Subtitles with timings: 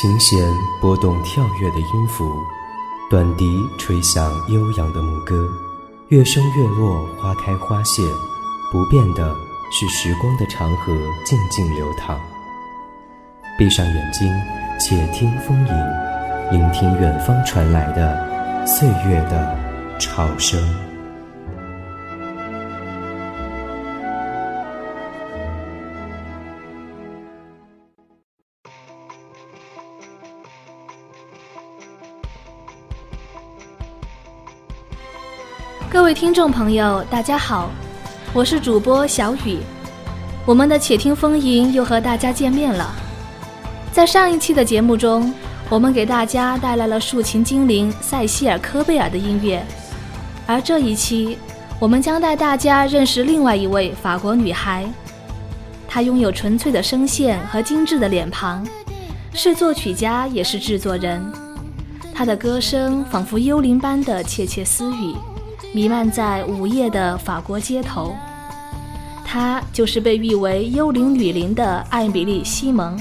[0.00, 2.34] 琴弦拨动跳跃的音符，
[3.10, 3.44] 短笛
[3.76, 5.46] 吹响悠扬的牧歌，
[6.08, 8.02] 月升月落，花开花谢，
[8.72, 9.36] 不变的
[9.70, 12.18] 是时光的长河静静流淌。
[13.58, 14.26] 闭上眼睛，
[14.80, 19.54] 且听风吟，聆听远方传来的岁月的
[19.98, 20.58] 潮声。
[35.92, 37.68] 各位听众朋友，大家好，
[38.32, 39.58] 我是主播小雨。
[40.46, 42.94] 我们的且听风吟又和大家见面了。
[43.90, 45.34] 在上一期的节目中，
[45.68, 49.66] 我们给大家带来了竖琴精灵塞西尔·科贝尔的音乐，
[50.46, 51.36] 而这一期，
[51.80, 54.88] 我们将带大家认识另外一位法国女孩。
[55.88, 58.64] 她拥有纯粹的声线和精致的脸庞，
[59.34, 61.20] 是作曲家也是制作人。
[62.14, 65.16] 她的歌声仿佛幽灵般的窃窃私语。
[65.72, 68.12] 弥漫在午夜的法国街头，
[69.24, 72.98] 她就是被誉为“幽灵女伶”的艾米丽·西蒙。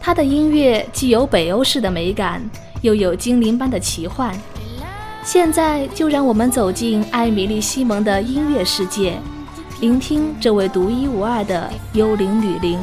[0.00, 2.42] 她的音乐既有北欧式的美感，
[2.80, 4.34] 又有精灵般的奇幻。
[5.22, 9.18] 现在就让我们走进艾米丽·西蒙的音乐世界，
[9.82, 12.80] 聆听这位独一无二的幽灵女伶。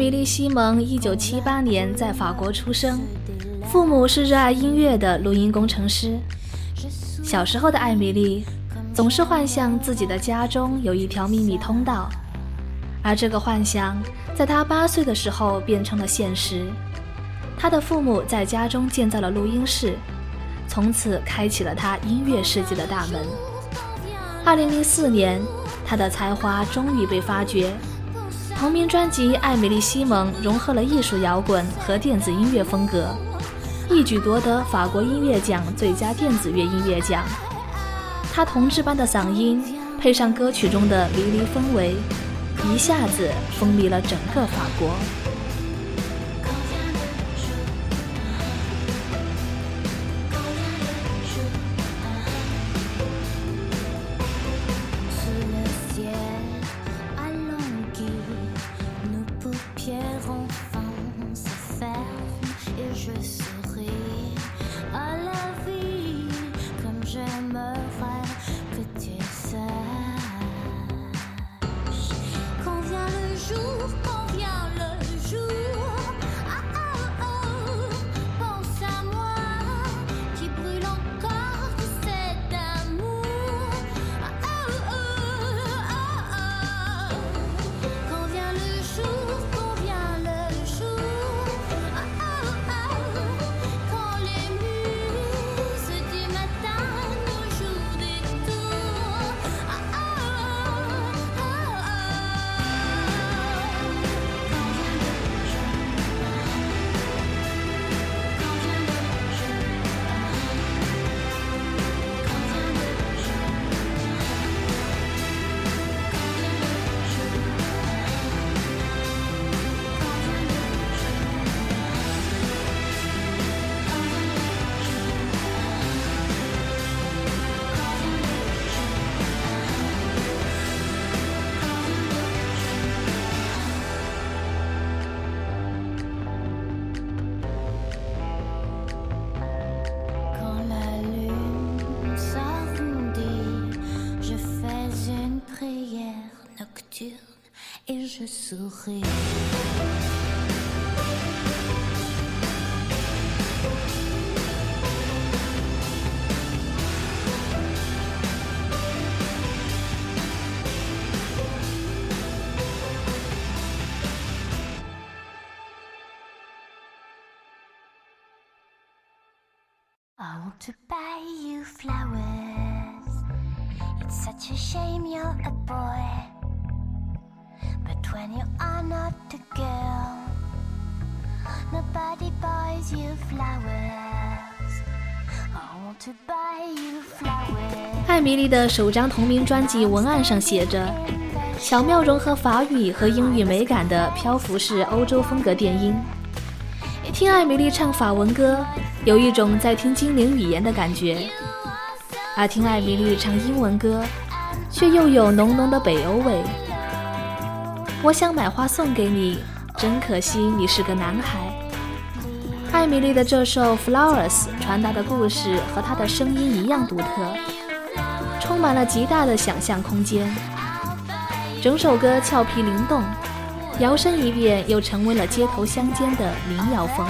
[0.00, 3.02] 米丽·西蒙一九七八年在法国出生，
[3.70, 6.18] 父母是热爱音乐的录音工程师。
[7.22, 8.42] 小时候的艾米丽
[8.94, 12.08] 总是幻想自己的家中有一条秘密通道，
[13.02, 13.94] 而这个幻想
[14.34, 16.64] 在她八岁的时候变成了现实。
[17.58, 19.98] 她的父母在家中建造了录音室，
[20.66, 23.20] 从此开启了她音乐世界的大门。
[24.46, 25.42] 二零零四年，
[25.84, 27.70] 她的才华终于被发掘，
[28.60, 33.08] 同名专辑《艾米丽西蒙》融合了艺术摇滚和电子音乐风格，
[33.88, 37.24] 一举夺得法国音乐奖最佳电子乐音乐奖。
[38.30, 39.64] 他同志般的嗓音，
[39.98, 41.94] 配上歌曲中的迷离氛围，
[42.70, 44.90] 一下子风靡了整个法国。
[148.52, 148.58] I
[170.40, 172.18] want to buy you flowers.
[174.00, 176.39] It's such a shame you're a boy.
[177.84, 180.18] But when you are not a girl,
[181.72, 184.72] nobody buys you flowers.
[185.52, 188.06] I want to buy you flowers.
[188.08, 190.92] 艾米丽的首张同名专辑文案上写着
[191.60, 195.94] ：“巧妙融合法语和英语美感的漂浮式欧洲风格电音。”
[197.12, 198.64] 听艾米丽唱法文歌，
[199.04, 201.28] 有一种在听精灵语言的感觉；
[202.36, 204.02] 而听艾米丽唱英文歌，
[204.70, 206.40] 却又有浓浓的北欧味。
[208.02, 209.40] 我想买花送给你，
[209.76, 211.52] 真可惜你是个男孩。
[212.72, 217.04] 艾米丽的这首《Flowers》传达的故事和她的声音一样独特，
[218.40, 220.34] 充满了极大的想象空间。
[221.62, 223.02] 整首歌俏皮灵动。
[223.80, 227.06] 摇身一变，又成为了街头乡间的民谣风。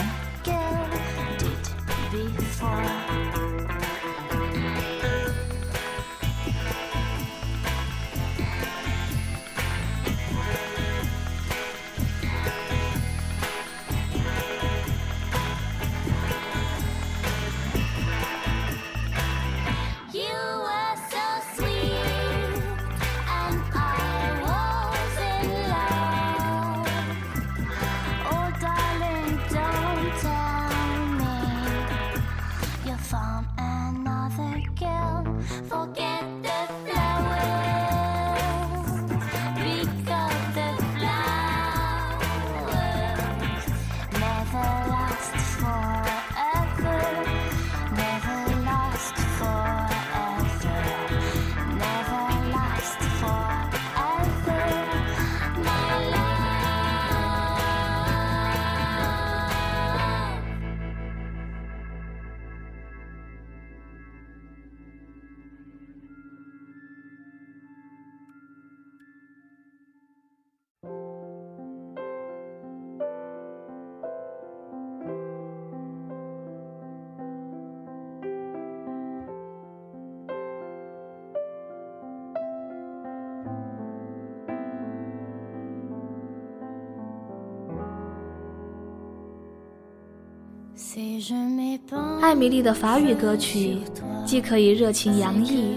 [92.20, 93.78] 艾米丽的法语歌曲
[94.25, 95.76] 既可以热情洋溢，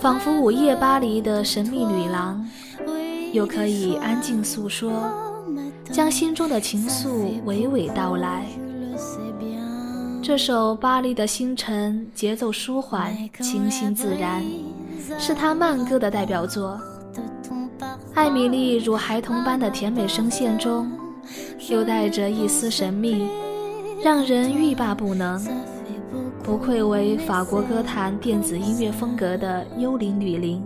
[0.00, 2.46] 仿佛午夜巴黎的神秘女郎，
[3.32, 4.92] 又可以安静诉说，
[5.90, 8.46] 将心中的情愫娓娓道来。
[10.22, 14.44] 这首《巴黎的星辰》节奏舒缓，清新自然，
[15.18, 16.78] 是她慢歌的代表作。
[18.14, 20.90] 艾米丽如孩童般的甜美声线中，
[21.70, 23.26] 又带着一丝神秘，
[24.02, 25.40] 让人欲罢不能，
[26.42, 30.60] 不愧为法国歌坛电子音乐风格的幽灵女伶。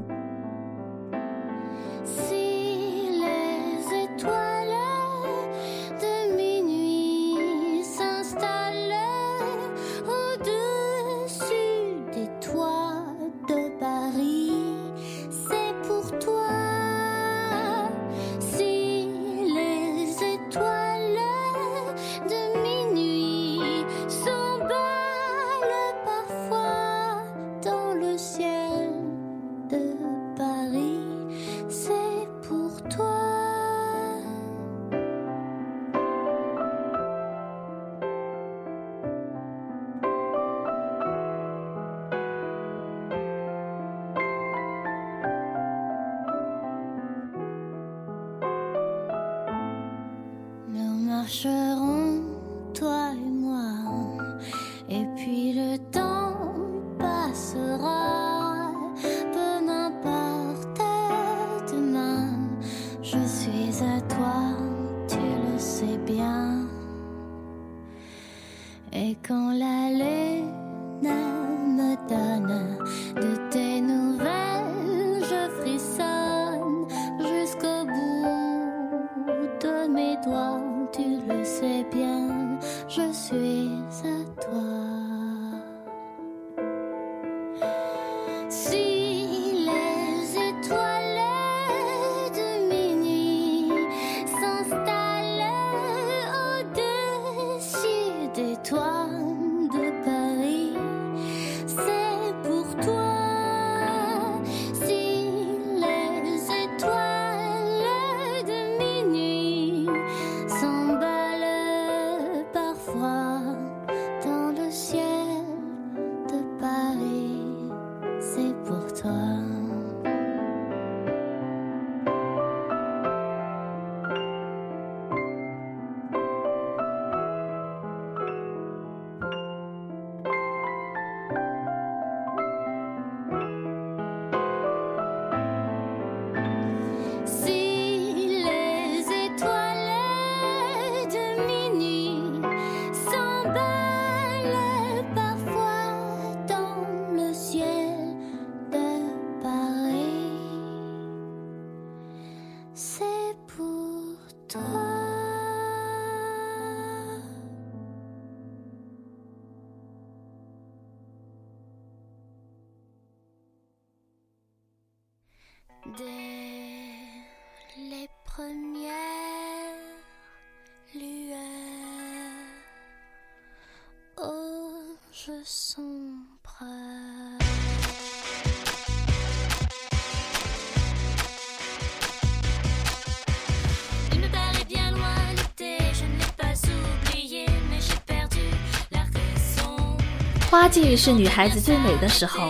[190.59, 192.49] 花季是女孩子最美的时候。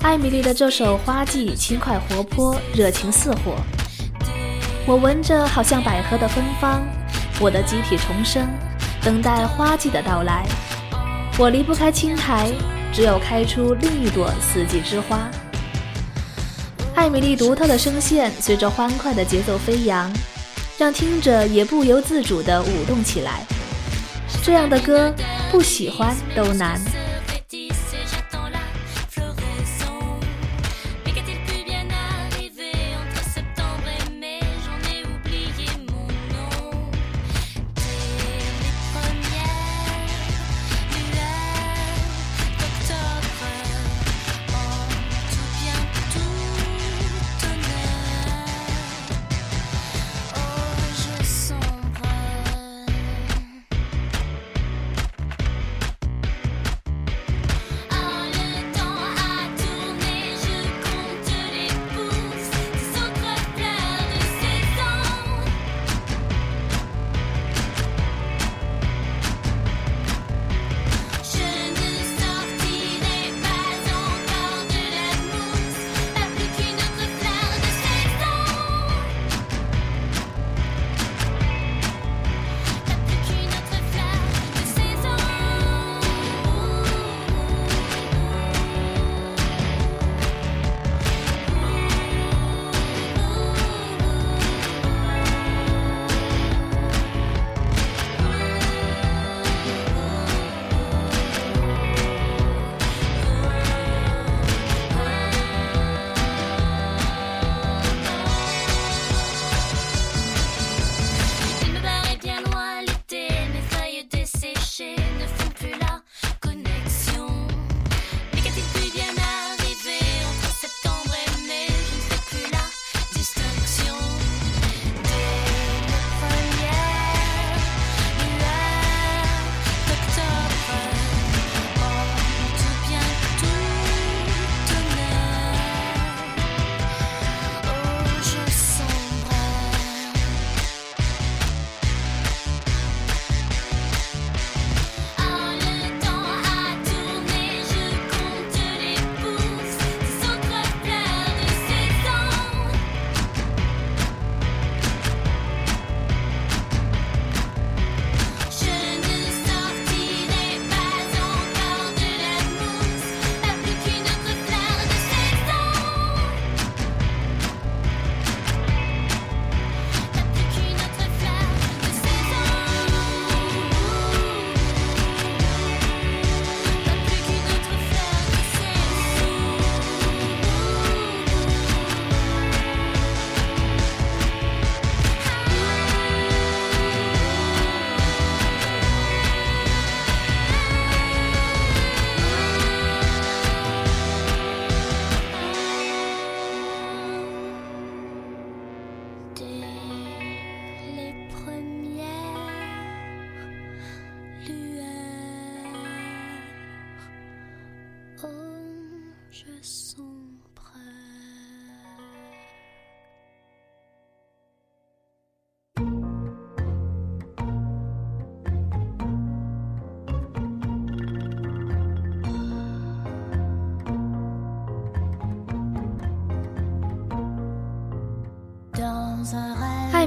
[0.00, 3.54] 艾米丽的这首《花季》轻快活泼，热情似火。
[4.84, 6.82] 我闻着好像百合的芬芳，
[7.38, 8.48] 我的集体重生，
[9.04, 10.44] 等待花季的到来。
[11.38, 12.50] 我离不开青苔，
[12.92, 15.30] 只有开出另一朵四季之花。
[16.96, 20.12] 艾米丽独特的声线随着欢快的节奏飞扬，
[20.76, 23.44] 让听者也不由自主地舞动起来。
[24.42, 25.14] 这样的歌，
[25.52, 26.80] 不喜欢都难。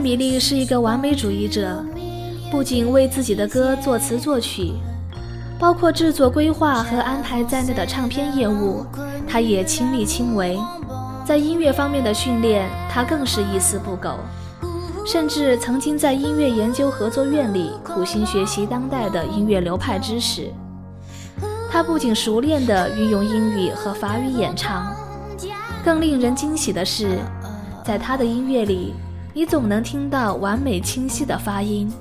[0.06, 1.84] 米丽是一个完美主义者，
[2.52, 4.72] 不仅为自己的歌作词作曲，
[5.58, 8.86] 包括制作、规划和安排在内的唱片业务，
[9.28, 10.60] 他也亲力亲为。
[11.26, 14.20] 在音乐方面的训练，他更是一丝不苟，
[15.08, 20.54] 甚至曾经在音乐研究合作院里苦心学习当代的音乐流派知识。
[21.72, 24.86] 他不仅熟练地运用英语和法语演唱，
[25.84, 27.18] 更令人惊喜的是，
[27.84, 28.94] 在他的音乐里。
[29.38, 31.91] 你总能听到完美清晰的发音，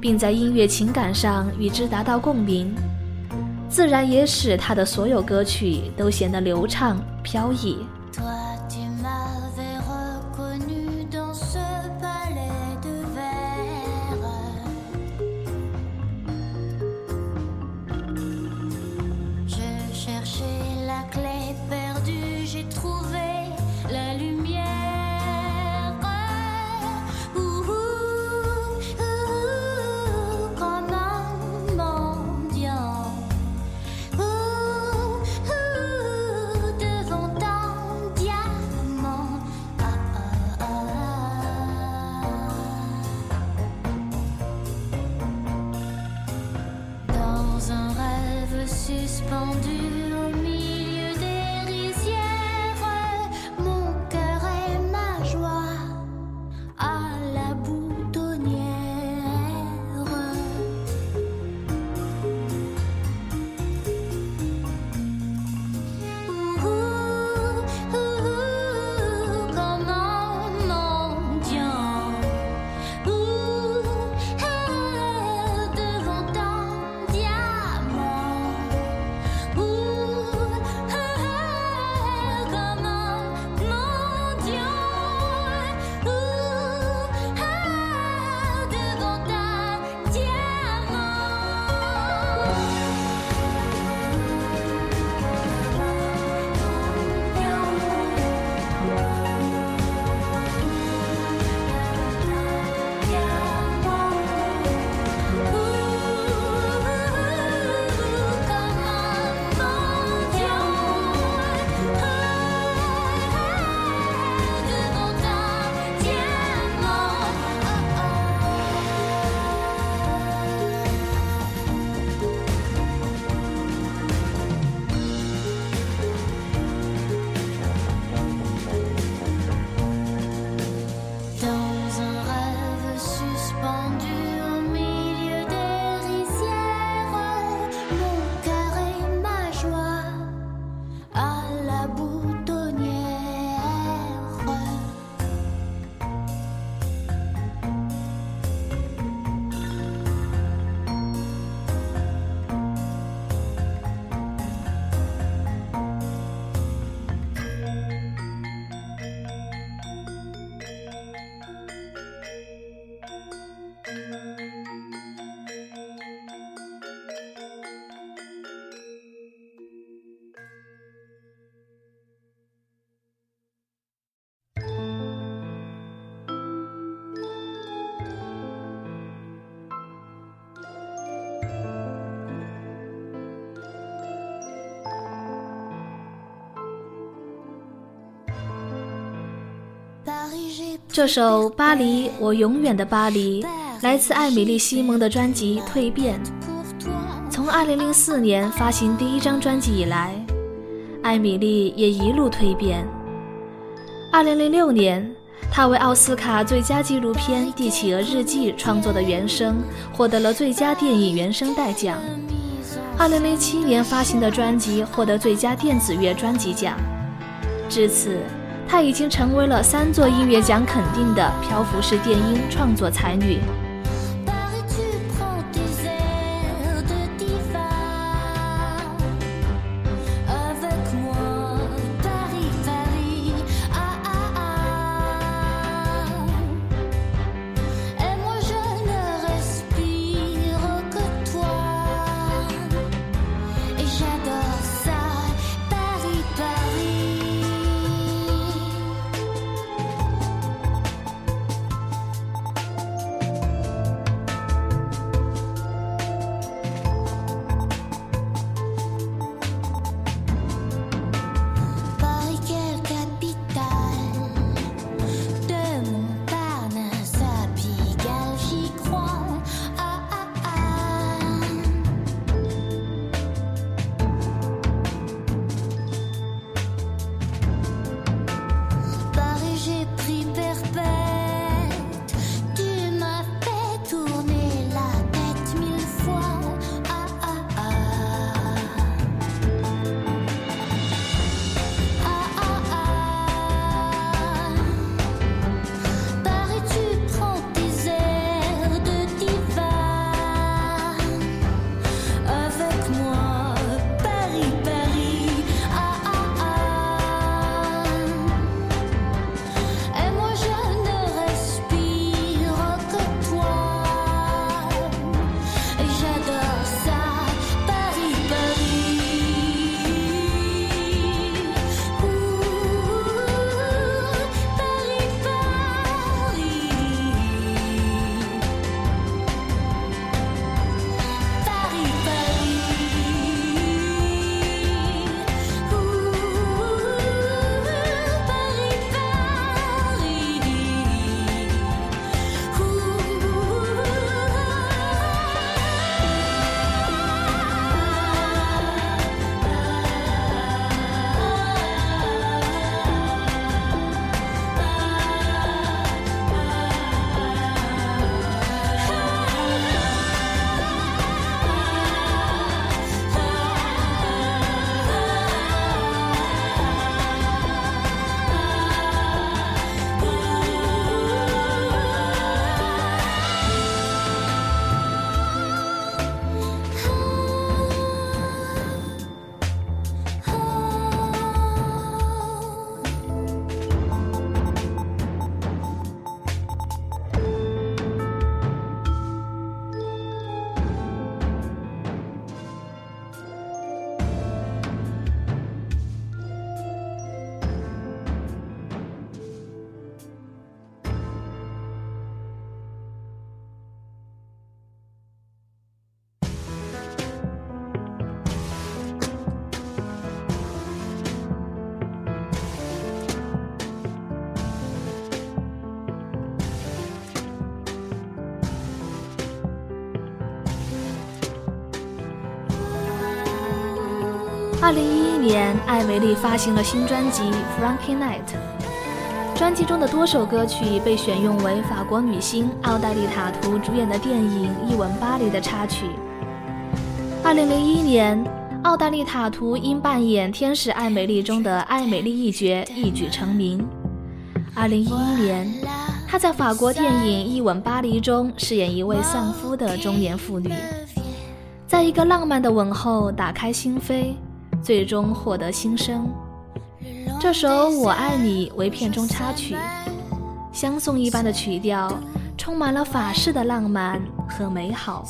[0.00, 2.72] 并在音乐情感上与之达到共鸣，
[3.68, 7.78] 自然也使他的所有歌曲都显得流畅飘逸。
[190.92, 193.42] 这首《巴黎，我永远的巴黎》
[193.80, 196.20] 来自艾米丽·西蒙的专辑《蜕变》。
[197.30, 200.12] 从2004年发行第一张专辑以来，
[201.00, 202.84] 艾米丽也一路蜕变。
[204.12, 205.14] 2006年，
[205.48, 211.98] 她为奥斯卡最佳纪录片《帝企鹅日记》创作的原声获得了最佳电影原声带奖。
[212.98, 216.76] 2007年发行的专辑获得最佳电子乐专辑奖。
[217.68, 218.18] 至此。
[218.70, 223.40] 她已经成为了三座音乐奖肯定的漂浮式电音创作才女。
[424.62, 427.22] 二零一一年，艾美丽发行了新专辑
[427.58, 428.20] 《Frankie Night》，
[429.38, 435.86] 专辑中的多首歌曲被选用为法国女星奥黛丽·塔图主演的电影《一吻巴黎》的插曲。
[437.24, 438.22] 二零零一年，
[438.62, 443.66] 奥黛丽·塔图因扮演《天使艾美丽》中的艾美丽一角一举成名。
[444.54, 445.50] 二零一一年，
[446.06, 450.52] 她在法国电影《一吻巴黎》中饰演一位丧夫的中年妇女，
[451.66, 454.12] 在一个浪漫的吻后打开心扉。
[454.62, 456.08] 最终获得新生。
[457.20, 459.56] 这首《我爱你》为片中插曲，
[460.52, 461.92] 相送一般的曲调，
[462.36, 465.04] 充满了法式的浪漫和美好。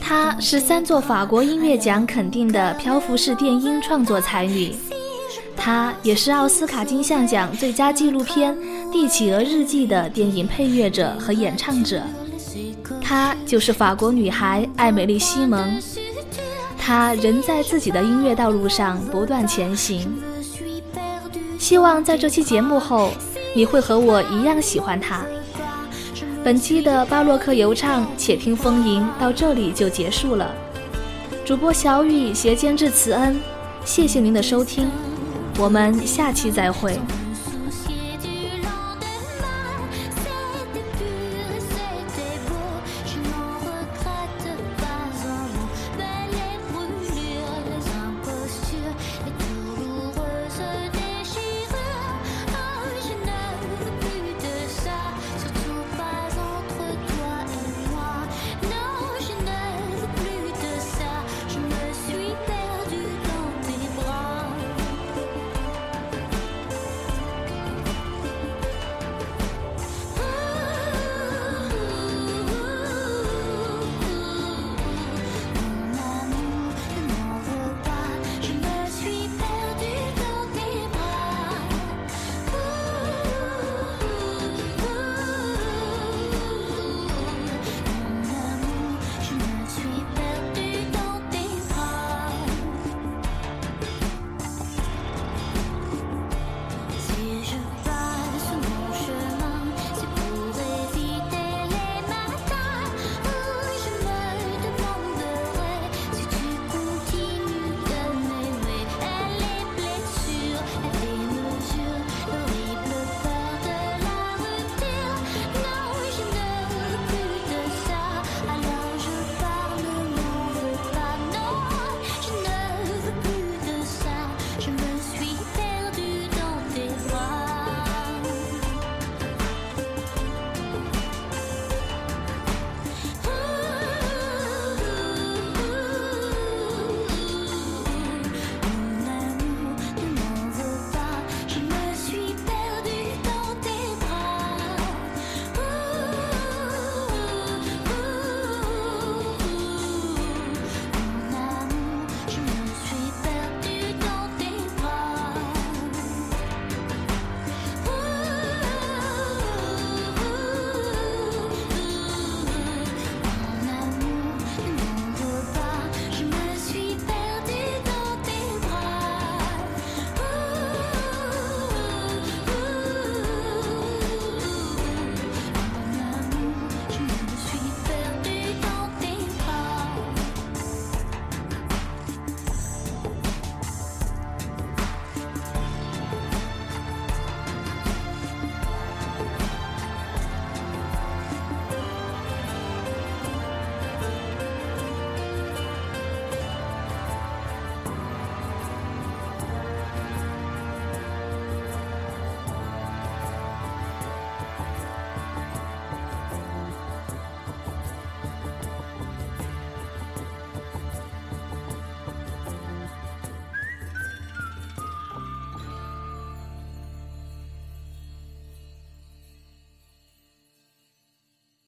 [0.00, 4.74] 她是三座法国音乐奖肯定的漂浮式电音创作才女，
[5.56, 8.54] 她也是奥斯卡金像奖最佳纪录片
[8.92, 12.02] 《帝企鹅日记》的电影配乐者和演唱者。
[13.00, 15.80] 她就是法国女孩艾美丽·西蒙。
[16.78, 20.12] 她仍在自己的音乐道路上不断前行。
[21.58, 23.10] 希望在这期节目后，
[23.54, 25.24] 你会和我一样喜欢她。
[26.50, 30.52] 本期的巴洛克游唱《且听风吟》到这里就结束了。
[31.44, 33.40] 主播小雨携监制慈恩，
[33.84, 34.90] 谢谢您的收听，
[35.60, 36.98] 我们下期再会。